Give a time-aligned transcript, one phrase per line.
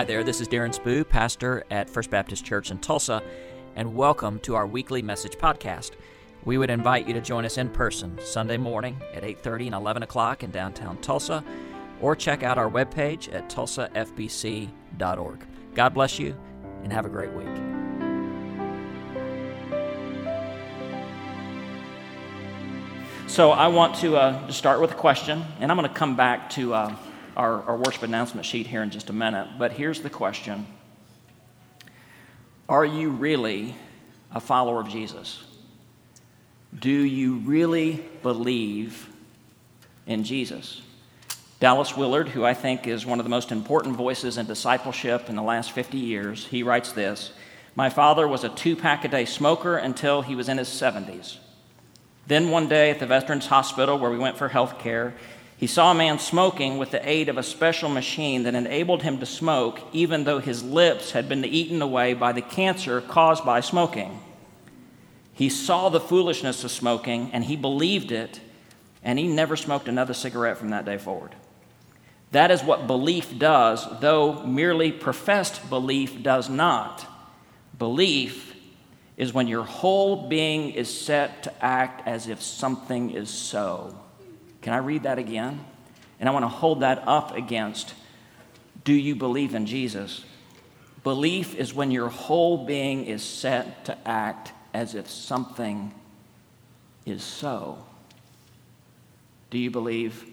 [0.00, 3.22] Hi there, this is Darren Spoo, pastor at First Baptist Church in Tulsa,
[3.76, 5.90] and welcome to our weekly message podcast.
[6.46, 10.02] We would invite you to join us in person Sunday morning at 8:30 and 11
[10.02, 11.44] o'clock in downtown Tulsa,
[12.00, 15.46] or check out our webpage at tulsafbc.org.
[15.74, 16.34] God bless you,
[16.82, 17.46] and have a great week.
[23.26, 26.48] So I want to uh, start with a question, and I'm going to come back
[26.52, 26.72] to.
[26.72, 26.96] Uh,
[27.36, 29.48] our, our worship announcement sheet here in just a minute.
[29.58, 30.66] But here's the question
[32.68, 33.74] Are you really
[34.32, 35.42] a follower of Jesus?
[36.78, 39.08] Do you really believe
[40.06, 40.82] in Jesus?
[41.58, 45.36] Dallas Willard, who I think is one of the most important voices in discipleship in
[45.36, 47.32] the last 50 years, he writes this
[47.74, 51.36] My father was a two pack a day smoker until he was in his 70s.
[52.26, 55.14] Then one day at the Veterans Hospital, where we went for health care,
[55.60, 59.18] he saw a man smoking with the aid of a special machine that enabled him
[59.18, 63.60] to smoke, even though his lips had been eaten away by the cancer caused by
[63.60, 64.22] smoking.
[65.34, 68.40] He saw the foolishness of smoking and he believed it,
[69.04, 71.34] and he never smoked another cigarette from that day forward.
[72.32, 77.06] That is what belief does, though merely professed belief does not.
[77.78, 78.54] Belief
[79.18, 83.99] is when your whole being is set to act as if something is so.
[84.62, 85.64] Can I read that again?
[86.18, 87.94] And I want to hold that up against
[88.84, 90.24] do you believe in Jesus?
[91.02, 95.92] Belief is when your whole being is set to act as if something
[97.04, 97.84] is so.
[99.50, 100.24] Do you believe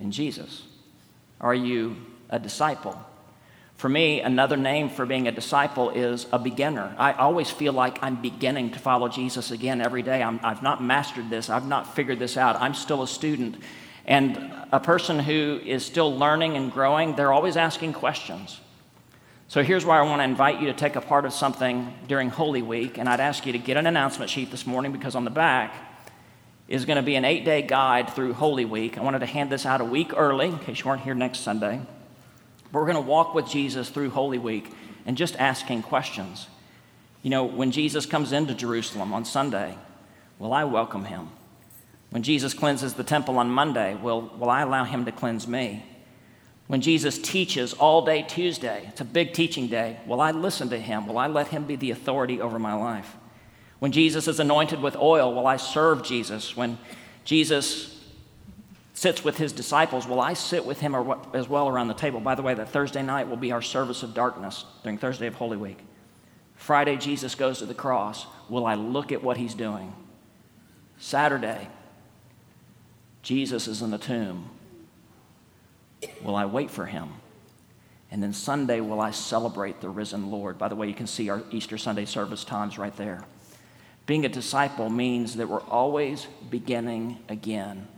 [0.00, 0.64] in Jesus?
[1.40, 1.96] Are you
[2.30, 2.98] a disciple?
[3.76, 6.94] For me, another name for being a disciple is a beginner.
[6.98, 10.22] I always feel like I'm beginning to follow Jesus again every day.
[10.22, 12.56] i have not mastered this, I've not figured this out.
[12.56, 13.56] I'm still a student.
[14.06, 18.60] And a person who is still learning and growing, they're always asking questions.
[19.48, 22.30] So here's why I want to invite you to take a part of something during
[22.30, 22.98] Holy Week.
[22.98, 25.74] And I'd ask you to get an announcement sheet this morning because on the back
[26.68, 28.96] is going to be an eight day guide through Holy Week.
[28.96, 31.40] I wanted to hand this out a week early in case you weren't here next
[31.40, 31.82] Sunday.
[32.72, 34.72] But we're going to walk with Jesus through Holy Week
[35.04, 36.48] and just asking questions.
[37.22, 39.76] You know, when Jesus comes into Jerusalem on Sunday,
[40.38, 41.28] will I welcome him?
[42.10, 45.84] When Jesus cleanses the temple on Monday, will, will I allow him to cleanse me?
[46.66, 50.78] When Jesus teaches all day Tuesday, it's a big teaching day, will I listen to
[50.78, 51.06] him?
[51.06, 53.16] Will I let him be the authority over my life?
[53.78, 56.56] When Jesus is anointed with oil, will I serve Jesus?
[56.56, 56.78] When
[57.24, 58.01] Jesus
[59.02, 60.94] sits with his disciples, will I sit with him
[61.34, 62.20] as well around the table?
[62.20, 65.34] By the way, that Thursday night will be our service of darkness during Thursday of
[65.34, 65.78] Holy Week.
[66.54, 68.26] Friday, Jesus goes to the cross.
[68.48, 69.92] Will I look at what he's doing?
[70.98, 71.66] Saturday,
[73.22, 74.48] Jesus is in the tomb.
[76.22, 77.08] Will I wait for him?
[78.12, 80.58] And then Sunday, will I celebrate the risen Lord?
[80.58, 83.24] By the way, you can see our Easter Sunday service times right there.
[84.06, 87.88] Being a disciple means that we're always beginning again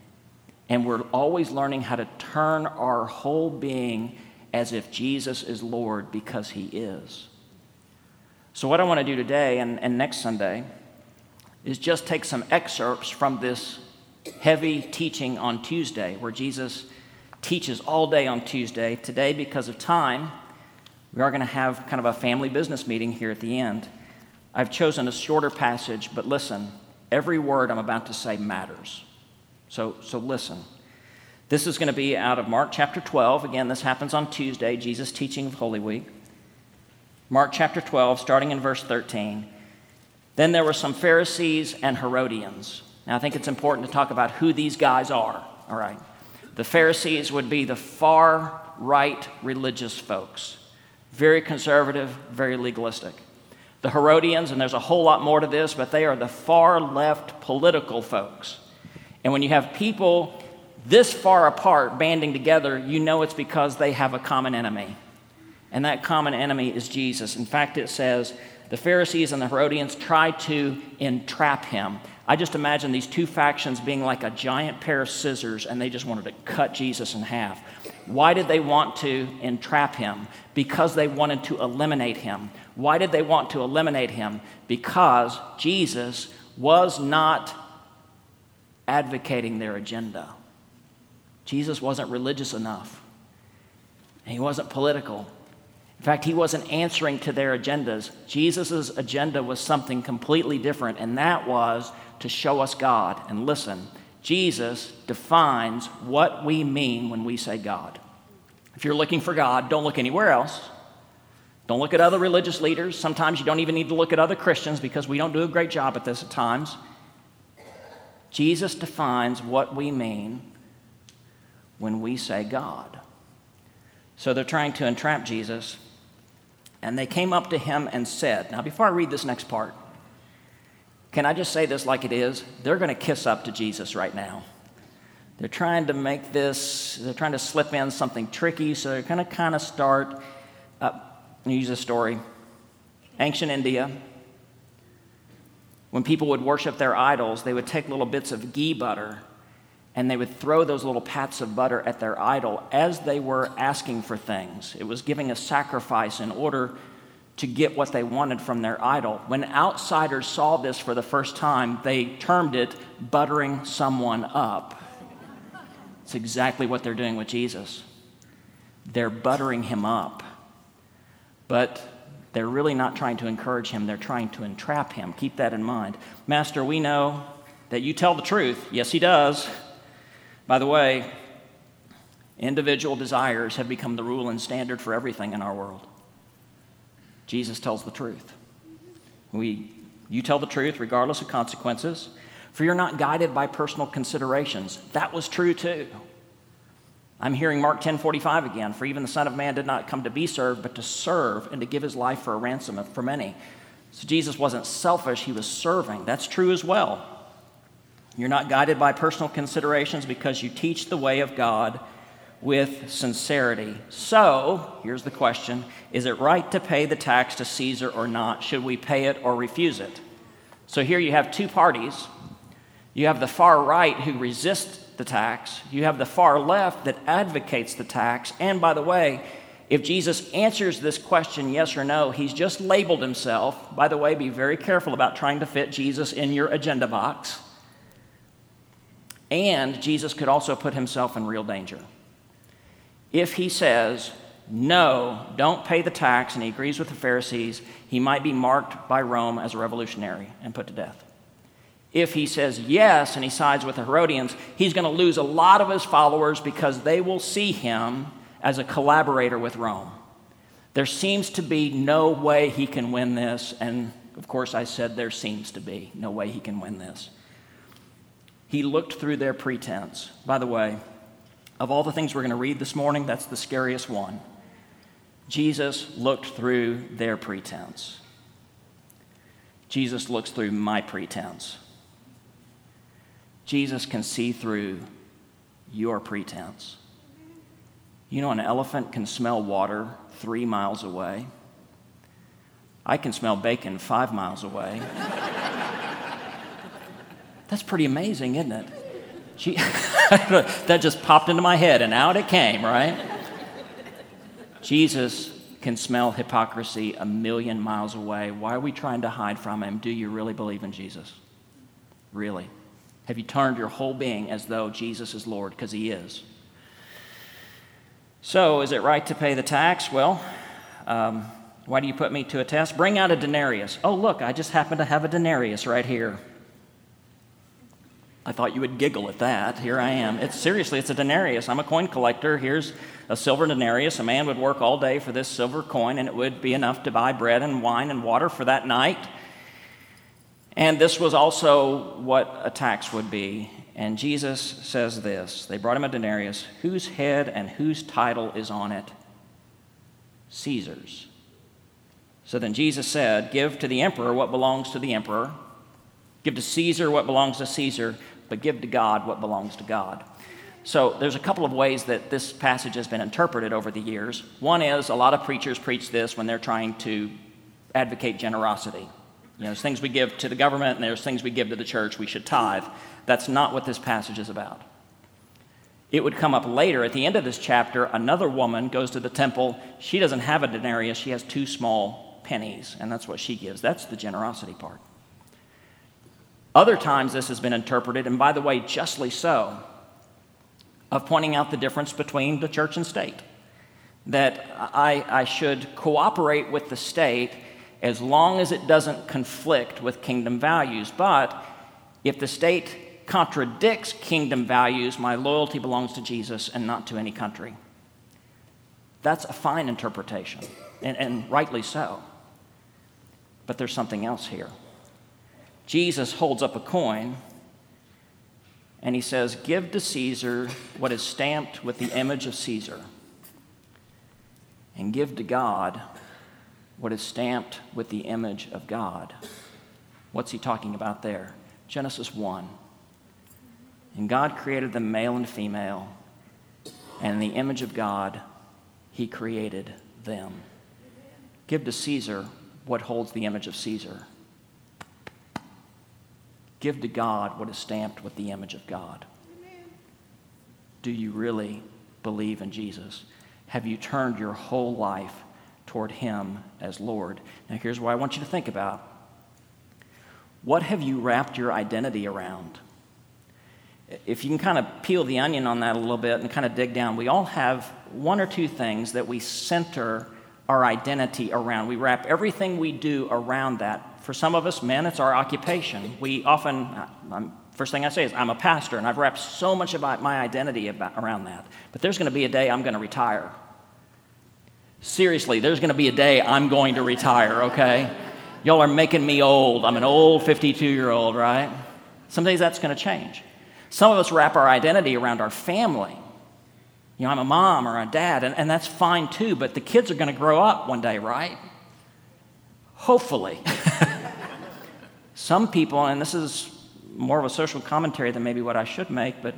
[0.68, 4.16] and we're always learning how to turn our whole being
[4.52, 7.28] as if Jesus is Lord because he is.
[8.52, 10.64] So, what I want to do today and, and next Sunday
[11.64, 13.80] is just take some excerpts from this
[14.40, 16.86] heavy teaching on Tuesday, where Jesus
[17.42, 18.96] teaches all day on Tuesday.
[18.96, 20.30] Today, because of time,
[21.12, 23.88] we are going to have kind of a family business meeting here at the end.
[24.54, 26.70] I've chosen a shorter passage, but listen,
[27.10, 29.04] every word I'm about to say matters.
[29.68, 30.64] So, so listen.
[31.48, 33.44] This is going to be out of Mark chapter 12.
[33.44, 36.06] Again, this happens on Tuesday, Jesus' teaching of Holy Week.
[37.28, 39.46] Mark chapter 12, starting in verse 13.
[40.36, 42.82] Then there were some Pharisees and Herodians.
[43.06, 45.98] Now, I think it's important to talk about who these guys are, all right?
[46.54, 50.56] The Pharisees would be the far right religious folks,
[51.12, 53.14] very conservative, very legalistic.
[53.82, 56.80] The Herodians, and there's a whole lot more to this, but they are the far
[56.80, 58.58] left political folks.
[59.24, 60.40] And when you have people
[60.86, 64.96] this far apart banding together, you know it's because they have a common enemy.
[65.72, 67.34] And that common enemy is Jesus.
[67.34, 68.34] In fact, it says
[68.68, 71.98] the Pharisees and the Herodians tried to entrap him.
[72.26, 75.90] I just imagine these two factions being like a giant pair of scissors and they
[75.90, 77.60] just wanted to cut Jesus in half.
[78.06, 80.28] Why did they want to entrap him?
[80.54, 82.50] Because they wanted to eliminate him.
[82.76, 84.40] Why did they want to eliminate him?
[84.68, 87.54] Because Jesus was not
[88.86, 90.34] advocating their agenda.
[91.44, 93.02] Jesus wasn't religious enough,
[94.24, 95.26] he wasn't political.
[95.98, 98.10] In fact, he wasn't answering to their agendas.
[98.26, 103.22] Jesus' agenda was something completely different, and that was to show us God.
[103.30, 103.86] And listen,
[104.20, 107.98] Jesus defines what we mean when we say God.
[108.76, 110.68] If you're looking for God, don't look anywhere else.
[111.66, 112.98] Don't look at other religious leaders.
[112.98, 115.48] Sometimes you don't even need to look at other Christians because we don't do a
[115.48, 116.76] great job at this at times.
[118.34, 120.42] Jesus defines what we mean
[121.78, 122.98] when we say God.
[124.16, 125.76] So they're trying to entrap Jesus,
[126.82, 129.72] and they came up to him and said, Now, before I read this next part,
[131.12, 132.42] can I just say this like it is?
[132.64, 134.42] They're going to kiss up to Jesus right now.
[135.38, 139.24] They're trying to make this, they're trying to slip in something tricky, so they're going
[139.24, 140.20] to kind of start.
[140.80, 140.98] Uh,
[141.46, 142.18] use a story.
[143.20, 143.92] Ancient India,
[145.94, 149.20] when people would worship their idols, they would take little bits of ghee butter
[149.94, 153.52] and they would throw those little pats of butter at their idol as they were
[153.56, 154.74] asking for things.
[154.76, 156.74] It was giving a sacrifice in order
[157.36, 159.18] to get what they wanted from their idol.
[159.28, 164.82] When outsiders saw this for the first time, they termed it buttering someone up.
[166.02, 167.84] It's exactly what they're doing with Jesus.
[168.84, 170.24] They're buttering him up.
[171.46, 171.80] But
[172.34, 175.12] they're really not trying to encourage him, they're trying to entrap him.
[175.14, 175.96] Keep that in mind.
[176.26, 177.24] Master, we know
[177.70, 178.68] that you tell the truth.
[178.70, 179.48] Yes, he does.
[180.46, 181.10] By the way,
[182.38, 185.86] individual desires have become the rule and standard for everything in our world.
[187.26, 188.32] Jesus tells the truth.
[189.32, 189.72] We,
[190.10, 192.10] you tell the truth regardless of consequences,
[192.52, 194.78] for you're not guided by personal considerations.
[194.92, 195.86] That was true too.
[197.24, 200.10] I'm hearing Mark 10:45 again, for even the son of man did not come to
[200.10, 203.34] be served but to serve and to give his life for a ransom for many.
[203.92, 206.04] So Jesus wasn't selfish, he was serving.
[206.04, 207.02] That's true as well.
[208.18, 211.80] You're not guided by personal considerations because you teach the way of God
[212.42, 213.74] with sincerity.
[213.88, 218.44] So, here's the question Is it right to pay the tax to Caesar or not?
[218.44, 219.98] Should we pay it or refuse it?
[220.66, 222.06] So, here you have two parties.
[222.92, 226.98] You have the far right who resist the tax, you have the far left that
[227.06, 228.32] advocates the tax.
[228.40, 229.24] And by the way,
[229.70, 233.74] if Jesus answers this question yes or no, he's just labeled himself.
[233.74, 237.40] By the way, be very careful about trying to fit Jesus in your agenda box.
[239.30, 241.80] And Jesus could also put himself in real danger.
[243.12, 244.10] If he says,
[244.50, 248.88] no, don't pay the tax, and he agrees with the Pharisees, he might be marked
[248.88, 251.03] by Rome as a revolutionary and put to death.
[251.94, 255.22] If he says yes and he sides with the Herodians, he's going to lose a
[255.22, 258.08] lot of his followers because they will see him
[258.42, 259.92] as a collaborator with Rome.
[260.74, 264.96] There seems to be no way he can win this, and of course, I said
[264.96, 267.10] there seems to be no way he can win this.
[268.48, 270.10] He looked through their pretense.
[270.26, 270.76] By the way,
[271.60, 274.20] of all the things we're going to read this morning, that's the scariest one.
[275.28, 278.00] Jesus looked through their pretense.
[279.68, 281.56] Jesus looks through my pretense.
[283.44, 284.80] Jesus can see through
[285.72, 286.76] your pretense.
[288.08, 291.26] You know, an elephant can smell water three miles away.
[292.86, 294.80] I can smell bacon five miles away.
[297.48, 298.66] That's pretty amazing, isn't it?
[299.36, 299.54] She,
[300.10, 302.96] that just popped into my head and out it came, right?
[304.62, 308.30] Jesus can smell hypocrisy a million miles away.
[308.30, 309.78] Why are we trying to hide from him?
[309.78, 311.12] Do you really believe in Jesus?
[312.12, 312.48] Really?
[313.06, 315.52] Have you turned your whole being as though Jesus is Lord?
[315.52, 316.22] Because he is.
[318.22, 319.92] So, is it right to pay the tax?
[319.92, 320.24] Well,
[320.86, 321.26] um,
[321.66, 322.76] why do you put me to a test?
[322.76, 323.78] Bring out a denarius.
[323.84, 326.18] Oh, look, I just happen to have a denarius right here.
[328.26, 329.58] I thought you would giggle at that.
[329.58, 330.18] Here I am.
[330.18, 331.50] It's seriously, it's a denarius.
[331.50, 332.38] I'm a coin collector.
[332.38, 332.72] Here's
[333.10, 333.98] a silver denarius.
[333.98, 336.84] A man would work all day for this silver coin, and it would be enough
[336.84, 339.06] to buy bread and wine and water for that night.
[340.56, 343.50] And this was also what a tax would be.
[343.74, 346.46] And Jesus says this They brought him a denarius.
[346.62, 348.92] Whose head and whose title is on it?
[350.30, 351.06] Caesar's.
[352.24, 355.32] So then Jesus said, Give to the emperor what belongs to the emperor,
[356.22, 357.96] give to Caesar what belongs to Caesar
[358.28, 360.04] but give to God what belongs to God.
[360.64, 364.24] So there's a couple of ways that this passage has been interpreted over the years.
[364.40, 367.10] One is a lot of preachers preach this when they're trying to
[367.74, 368.88] advocate generosity.
[369.38, 371.56] You know, there's things we give to the government and there's things we give to
[371.56, 371.98] the church.
[371.98, 372.64] We should tithe.
[373.06, 374.62] That's not what this passage is about.
[375.90, 377.84] It would come up later at the end of this chapter.
[377.84, 379.58] Another woman goes to the temple.
[379.78, 383.60] She doesn't have a denarius, she has two small pennies, and that's what she gives.
[383.60, 384.80] That's the generosity part.
[386.54, 389.58] Other times, this has been interpreted, and by the way, justly so,
[390.90, 393.20] of pointing out the difference between the church and state.
[394.06, 397.32] That I, I should cooperate with the state
[397.84, 400.90] as long as it doesn't conflict with kingdom values.
[400.90, 401.44] But
[402.02, 407.12] if the state contradicts kingdom values, my loyalty belongs to Jesus and not to any
[407.12, 407.54] country.
[409.02, 410.40] That's a fine interpretation,
[410.80, 412.02] and, and rightly so.
[413.46, 414.48] But there's something else here.
[415.66, 417.16] Jesus holds up a coin
[418.80, 420.48] and he says, Give to Caesar
[420.78, 422.80] what is stamped with the image of Caesar,
[424.74, 425.82] and give to God
[426.84, 429.14] what is stamped with the image of God.
[430.12, 431.34] What's he talking about there?
[431.66, 432.46] Genesis 1.
[433.96, 435.88] And God created them male and female,
[437.00, 438.20] and in the image of God,
[438.92, 439.72] he created
[440.04, 440.34] them.
[441.46, 442.26] Give to Caesar
[442.66, 444.04] what holds the image of Caesar.
[446.60, 449.06] Give to God what is stamped with the image of God.
[450.82, 451.62] Do you really
[452.02, 453.04] believe in Jesus?
[453.46, 455.24] Have you turned your whole life
[455.66, 457.20] toward Him as Lord?
[457.48, 458.86] Now, here's what I want you to think about.
[460.42, 462.58] What have you wrapped your identity around?
[464.06, 466.46] If you can kind of peel the onion on that a little bit and kind
[466.46, 470.06] of dig down, we all have one or two things that we center
[470.48, 471.68] our identity around.
[471.68, 475.96] We wrap everything we do around that for some of us, men, it's our occupation.
[475.98, 476.68] We often,
[477.10, 480.02] I'm, first thing I say is, I'm a pastor, and I've wrapped so much about
[480.02, 481.46] my identity about, around that.
[481.72, 483.32] But there's going to be a day I'm going to retire.
[484.84, 487.90] Seriously, there's going to be a day I'm going to retire, okay?
[488.42, 489.64] Y'all are making me old.
[489.64, 491.50] I'm an old 52 year old, right?
[492.08, 493.22] Some days that's going to change.
[493.70, 495.96] Some of us wrap our identity around our family.
[496.98, 499.60] You know, I'm a mom or a dad, and, and that's fine too, but the
[499.62, 501.38] kids are going to grow up one day, right?
[502.74, 503.38] Hopefully.
[505.14, 506.50] Some people, and this is
[506.94, 509.34] more of a social commentary than maybe what I should make, but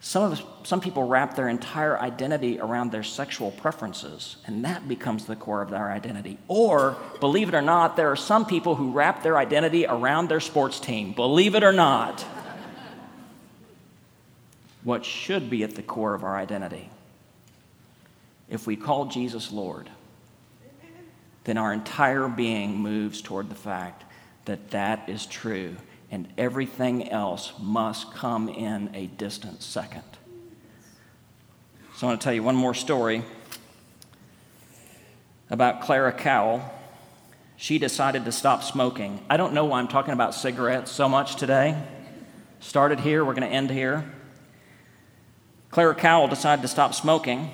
[0.00, 5.26] some, of some people wrap their entire identity around their sexual preferences, and that becomes
[5.26, 6.38] the core of their identity.
[6.48, 10.40] Or, believe it or not, there are some people who wrap their identity around their
[10.40, 11.12] sports team.
[11.12, 12.24] Believe it or not.
[14.84, 16.88] what should be at the core of our identity?
[18.48, 19.90] If we call Jesus Lord,
[21.44, 24.04] then our entire being moves toward the fact
[24.46, 25.76] that that is true,
[26.10, 30.02] and everything else must come in a distant second.
[31.94, 33.22] So I want to tell you one more story
[35.50, 36.62] about Clara Cowell.
[37.56, 39.24] She decided to stop smoking.
[39.28, 41.80] I don't know why I'm talking about cigarettes so much today.
[42.60, 44.10] Started here, we're going to end here.
[45.70, 47.50] Clara Cowell decided to stop smoking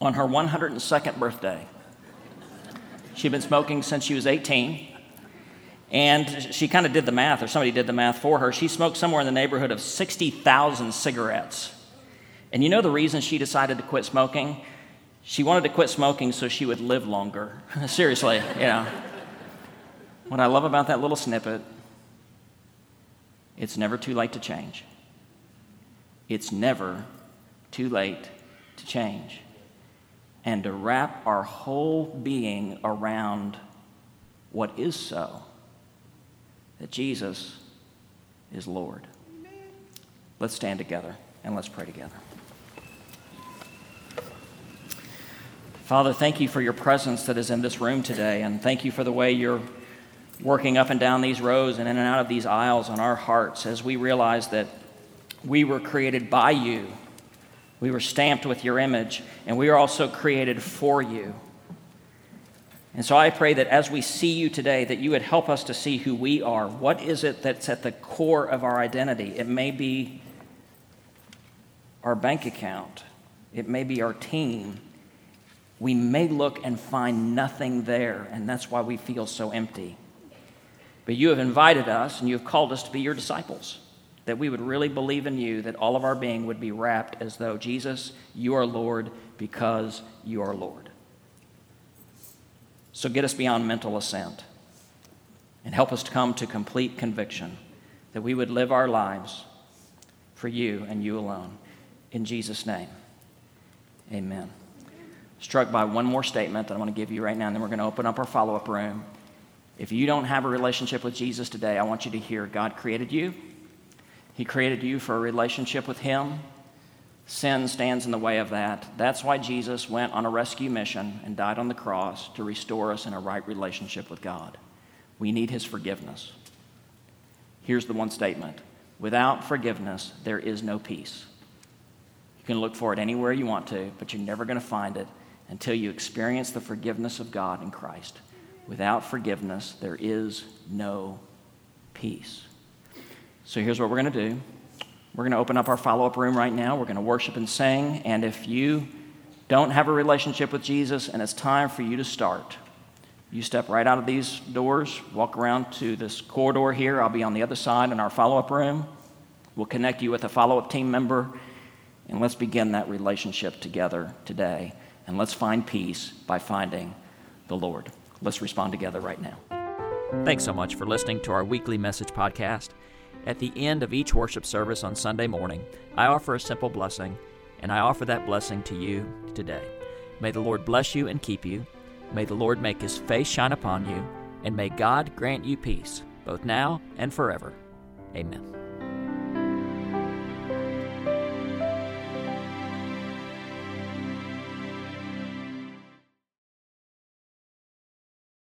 [0.00, 1.66] on her 102nd birthday.
[3.14, 4.95] She'd been smoking since she was 18.
[5.90, 8.52] And she kind of did the math, or somebody did the math for her.
[8.52, 11.72] She smoked somewhere in the neighborhood of 60,000 cigarettes.
[12.52, 14.60] And you know the reason she decided to quit smoking?
[15.22, 17.60] She wanted to quit smoking so she would live longer.
[17.86, 18.86] Seriously, you know.
[20.28, 21.62] What I love about that little snippet,
[23.56, 24.84] it's never too late to change.
[26.28, 27.04] It's never
[27.70, 28.28] too late
[28.76, 29.40] to change.
[30.44, 33.56] And to wrap our whole being around
[34.50, 35.42] what is so
[36.80, 37.56] that Jesus
[38.54, 39.06] is Lord.
[40.38, 42.16] Let's stand together and let's pray together.
[45.84, 48.90] Father, thank you for your presence that is in this room today, and thank you
[48.90, 49.62] for the way you're
[50.42, 53.14] working up and down these rows and in and out of these aisles on our
[53.14, 54.66] hearts as we realize that
[55.44, 56.86] we were created by you.
[57.78, 61.34] We were stamped with your image, and we are also created for you.
[62.96, 65.64] And so I pray that as we see you today, that you would help us
[65.64, 66.66] to see who we are.
[66.66, 69.34] What is it that's at the core of our identity?
[69.36, 70.22] It may be
[72.02, 73.04] our bank account,
[73.52, 74.80] it may be our team.
[75.78, 79.98] We may look and find nothing there, and that's why we feel so empty.
[81.04, 83.78] But you have invited us and you have called us to be your disciples,
[84.24, 87.20] that we would really believe in you, that all of our being would be wrapped
[87.20, 90.88] as though, Jesus, you are Lord because you are Lord.
[92.96, 94.42] So get us beyond mental assent
[95.66, 97.58] and help us to come to complete conviction
[98.14, 99.44] that we would live our lives
[100.34, 101.58] for you and you alone.
[102.10, 102.88] In Jesus' name,
[104.10, 104.48] amen.
[105.40, 107.60] Struck by one more statement that I'm going to give you right now, and then
[107.60, 109.04] we're going to open up our follow up room.
[109.76, 112.78] If you don't have a relationship with Jesus today, I want you to hear God
[112.78, 113.34] created you.
[114.32, 116.38] He created you for a relationship with Him.
[117.26, 118.86] Sin stands in the way of that.
[118.96, 122.92] That's why Jesus went on a rescue mission and died on the cross to restore
[122.92, 124.56] us in a right relationship with God.
[125.18, 126.32] We need his forgiveness.
[127.62, 128.60] Here's the one statement
[129.00, 131.26] without forgiveness, there is no peace.
[132.38, 134.96] You can look for it anywhere you want to, but you're never going to find
[134.96, 135.08] it
[135.48, 138.20] until you experience the forgiveness of God in Christ.
[138.68, 141.18] Without forgiveness, there is no
[141.92, 142.46] peace.
[143.44, 144.40] So here's what we're going to do.
[145.16, 146.76] We're going to open up our follow up room right now.
[146.76, 148.02] We're going to worship and sing.
[148.04, 148.86] And if you
[149.48, 152.58] don't have a relationship with Jesus and it's time for you to start,
[153.32, 157.00] you step right out of these doors, walk around to this corridor here.
[157.00, 158.86] I'll be on the other side in our follow up room.
[159.56, 161.30] We'll connect you with a follow up team member,
[162.10, 164.74] and let's begin that relationship together today.
[165.06, 166.94] And let's find peace by finding
[167.48, 167.90] the Lord.
[168.20, 169.38] Let's respond together right now.
[170.24, 172.68] Thanks so much for listening to our weekly message podcast.
[173.26, 175.64] At the end of each worship service on Sunday morning,
[175.96, 177.18] I offer a simple blessing,
[177.60, 179.04] and I offer that blessing to you
[179.34, 179.66] today.
[180.20, 181.66] May the Lord bless you and keep you.
[182.12, 184.06] May the Lord make his face shine upon you,
[184.44, 187.52] and may God grant you peace, both now and forever.
[188.14, 188.65] Amen.